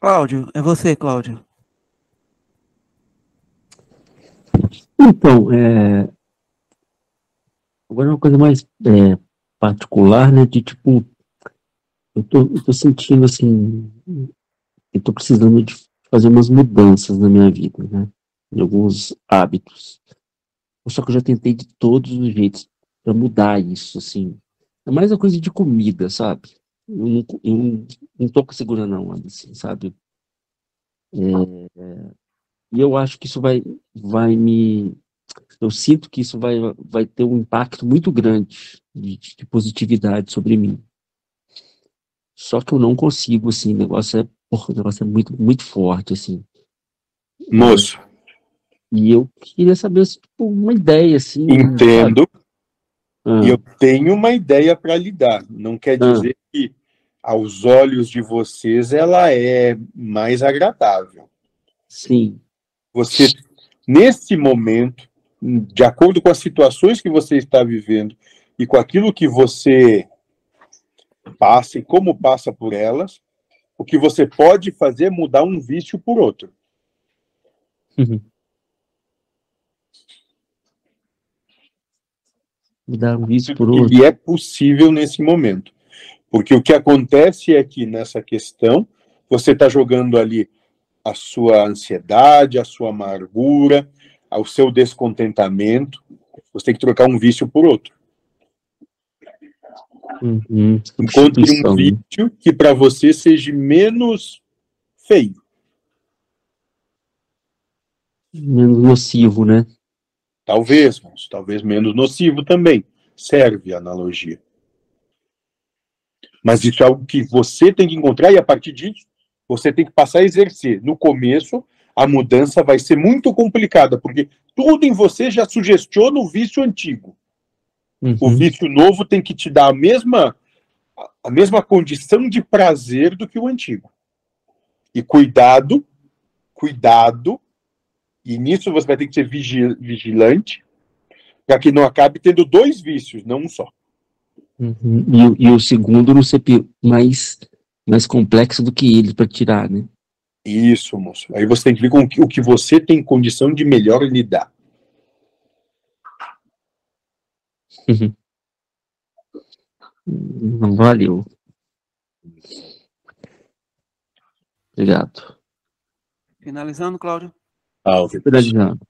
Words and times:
Cláudio, 0.00 0.48
é 0.54 0.62
você, 0.62 0.94
Cláudio. 0.94 1.44
Então, 5.00 5.52
é... 5.52 6.08
agora 7.90 8.10
uma 8.10 8.18
coisa 8.18 8.38
mais 8.38 8.64
é, 8.86 9.18
particular, 9.58 10.30
né, 10.32 10.46
de 10.46 10.62
tipo, 10.62 11.04
eu 12.14 12.22
tô, 12.22 12.42
eu 12.42 12.64
tô 12.64 12.72
sentindo 12.72 13.24
assim, 13.24 13.90
eu 14.92 15.00
tô 15.00 15.12
precisando 15.12 15.62
de 15.64 15.74
fazer 16.08 16.28
umas 16.28 16.48
mudanças 16.48 17.18
na 17.18 17.28
minha 17.28 17.50
vida, 17.50 17.82
né, 17.82 18.08
de 18.52 18.60
alguns 18.60 19.16
hábitos. 19.26 20.00
Só 20.88 21.02
que 21.02 21.10
eu 21.10 21.14
já 21.14 21.20
tentei 21.20 21.54
de 21.54 21.66
todos 21.74 22.12
os 22.12 22.32
jeitos 22.32 22.68
para 23.02 23.12
mudar 23.12 23.60
isso, 23.60 23.98
assim. 23.98 24.38
É 24.86 24.90
mais 24.90 25.10
uma 25.10 25.18
coisa 25.18 25.40
de 25.40 25.50
comida, 25.50 26.08
sabe? 26.08 26.56
Eu 26.88 27.24
não, 27.44 27.86
não 28.18 28.28
tô 28.28 28.46
segurando 28.52 28.90
não, 28.90 29.12
assim, 29.12 29.52
sabe? 29.52 29.94
É, 31.12 32.10
e 32.72 32.80
eu 32.80 32.96
acho 32.96 33.18
que 33.18 33.26
isso 33.26 33.40
vai, 33.40 33.62
vai 33.94 34.36
me. 34.36 34.96
Eu 35.60 35.70
sinto 35.70 36.08
que 36.10 36.20
isso 36.20 36.38
vai, 36.38 36.56
vai 36.78 37.06
ter 37.06 37.24
um 37.24 37.38
impacto 37.38 37.84
muito 37.84 38.10
grande 38.10 38.80
de, 38.94 39.18
de 39.18 39.46
positividade 39.46 40.32
sobre 40.32 40.56
mim. 40.56 40.82
Só 42.34 42.60
que 42.60 42.72
eu 42.72 42.78
não 42.78 42.94
consigo, 42.94 43.48
assim, 43.48 43.74
o 43.74 43.78
negócio 43.78 44.20
é, 44.20 44.28
porra, 44.48 44.72
o 44.72 44.76
negócio 44.76 45.02
é 45.02 45.06
muito, 45.06 45.40
muito 45.40 45.64
forte, 45.64 46.12
assim. 46.12 46.44
Moço. 47.50 47.98
E 48.92 49.10
eu 49.10 49.28
queria 49.40 49.76
saber, 49.76 50.06
tipo, 50.06 50.46
uma 50.46 50.72
ideia, 50.72 51.16
assim. 51.16 51.46
Entendo. 51.50 52.28
Ah. 53.24 53.40
E 53.44 53.48
eu 53.48 53.58
tenho 53.78 54.14
uma 54.14 54.30
ideia 54.32 54.76
para 54.76 54.96
lhe 54.96 55.12
dar. 55.12 55.44
Não 55.50 55.76
quer 55.76 56.02
ah. 56.02 56.12
dizer 56.12 56.36
ah. 56.38 56.48
que 56.52 56.74
aos 57.28 57.66
olhos 57.66 58.08
de 58.08 58.22
vocês 58.22 58.94
ela 58.94 59.30
é 59.30 59.76
mais 59.94 60.42
agradável. 60.42 61.28
Sim. 61.86 62.40
Você, 62.90 63.26
nesse 63.86 64.34
momento, 64.34 65.06
de 65.42 65.84
acordo 65.84 66.22
com 66.22 66.30
as 66.30 66.38
situações 66.38 67.02
que 67.02 67.10
você 67.10 67.36
está 67.36 67.62
vivendo 67.62 68.16
e 68.58 68.66
com 68.66 68.78
aquilo 68.78 69.12
que 69.12 69.28
você 69.28 70.08
passa 71.38 71.78
e 71.78 71.82
como 71.82 72.18
passa 72.18 72.50
por 72.50 72.72
elas, 72.72 73.20
o 73.76 73.84
que 73.84 73.98
você 73.98 74.26
pode 74.26 74.72
fazer 74.72 75.04
é 75.04 75.10
mudar 75.10 75.44
um 75.44 75.60
vício 75.60 75.98
por 75.98 76.18
outro. 76.18 76.50
Uhum. 77.98 78.22
Mudar 82.86 83.18
um 83.18 83.26
vício 83.26 83.54
por 83.54 83.68
outro. 83.68 83.94
E 83.94 84.02
é 84.02 84.12
possível 84.12 84.90
nesse 84.90 85.22
momento. 85.22 85.76
Porque 86.30 86.54
o 86.54 86.62
que 86.62 86.72
acontece 86.72 87.54
é 87.54 87.64
que 87.64 87.86
nessa 87.86 88.22
questão, 88.22 88.86
você 89.28 89.52
está 89.52 89.68
jogando 89.68 90.18
ali 90.18 90.48
a 91.04 91.14
sua 91.14 91.66
ansiedade, 91.66 92.58
a 92.58 92.64
sua 92.64 92.90
amargura, 92.90 93.90
o 94.30 94.44
seu 94.44 94.70
descontentamento. 94.70 96.02
Você 96.52 96.66
tem 96.66 96.74
que 96.74 96.80
trocar 96.80 97.08
um 97.08 97.18
vício 97.18 97.48
por 97.48 97.64
outro. 97.64 97.96
Uhum, 100.22 100.80
Encontre 100.98 101.44
um 101.64 101.76
vício 101.76 102.30
que 102.38 102.52
para 102.52 102.74
você 102.74 103.12
seja 103.12 103.52
menos 103.52 104.42
feio. 105.06 105.40
Menos 108.34 108.78
nocivo, 108.78 109.44
né? 109.44 109.66
Talvez, 110.44 111.00
mas 111.00 111.28
talvez 111.28 111.62
menos 111.62 111.94
nocivo 111.94 112.44
também. 112.44 112.84
Serve 113.16 113.72
a 113.72 113.78
analogia. 113.78 114.40
Mas 116.42 116.64
isso 116.64 116.82
é 116.82 116.86
algo 116.86 117.04
que 117.04 117.22
você 117.22 117.72
tem 117.72 117.88
que 117.88 117.94
encontrar 117.94 118.32
e 118.32 118.38
a 118.38 118.42
partir 118.42 118.72
disso 118.72 119.06
você 119.48 119.72
tem 119.72 119.84
que 119.84 119.92
passar 119.92 120.20
a 120.20 120.24
exercer. 120.24 120.82
No 120.82 120.96
começo, 120.96 121.64
a 121.96 122.06
mudança 122.06 122.62
vai 122.62 122.78
ser 122.78 122.96
muito 122.96 123.34
complicada, 123.34 123.98
porque 123.98 124.28
tudo 124.54 124.84
em 124.84 124.92
você 124.92 125.30
já 125.30 125.48
sugestiona 125.48 126.20
o 126.20 126.28
vício 126.28 126.62
antigo. 126.62 127.16
Uhum. 128.00 128.16
O 128.20 128.30
vício 128.30 128.68
novo 128.68 129.04
tem 129.04 129.20
que 129.20 129.34
te 129.34 129.50
dar 129.50 129.66
a 129.66 129.74
mesma, 129.74 130.36
a 131.24 131.30
mesma 131.30 131.62
condição 131.62 132.28
de 132.28 132.42
prazer 132.42 133.16
do 133.16 133.26
que 133.26 133.38
o 133.38 133.48
antigo. 133.48 133.90
E 134.94 135.02
cuidado, 135.02 135.84
cuidado, 136.54 137.40
e 138.24 138.38
nisso 138.38 138.70
você 138.70 138.86
vai 138.86 138.96
ter 138.96 139.08
que 139.08 139.14
ser 139.14 139.28
vigilante, 139.28 140.64
para 141.46 141.58
que 141.58 141.72
não 141.72 141.84
acabe 141.84 142.20
tendo 142.20 142.44
dois 142.44 142.80
vícios, 142.80 143.24
não 143.24 143.38
um 143.40 143.48
só. 143.48 143.72
Uhum. 144.58 145.34
E, 145.38 145.44
e, 145.44 145.50
o 145.50 145.60
segundo 145.60 146.12
não 146.12 146.22
ser 146.22 146.42
mais, 146.82 147.38
mais 147.86 148.06
complexo 148.06 148.62
do 148.62 148.72
que 148.72 148.98
ele 148.98 149.14
para 149.14 149.26
tirar, 149.26 149.70
né? 149.70 149.84
Isso, 150.44 150.98
moço. 150.98 151.26
Aí 151.36 151.46
você 151.46 151.64
tem 151.64 151.74
que 151.74 151.82
ver 151.82 151.90
com 151.90 152.00
o 152.00 152.28
que 152.28 152.40
você 152.40 152.80
tem 152.80 153.02
condição 153.02 153.52
de 153.52 153.64
melhor 153.64 154.02
lidar. 154.02 154.52
Uhum. 157.88 158.14
Não 160.06 160.74
valeu. 160.74 161.24
Obrigado. 164.72 165.36
Finalizando, 166.40 166.98
Cláudio. 166.98 167.32
Ah, 167.84 168.02
okay. 168.02 168.20
Finalizando. 168.20 168.80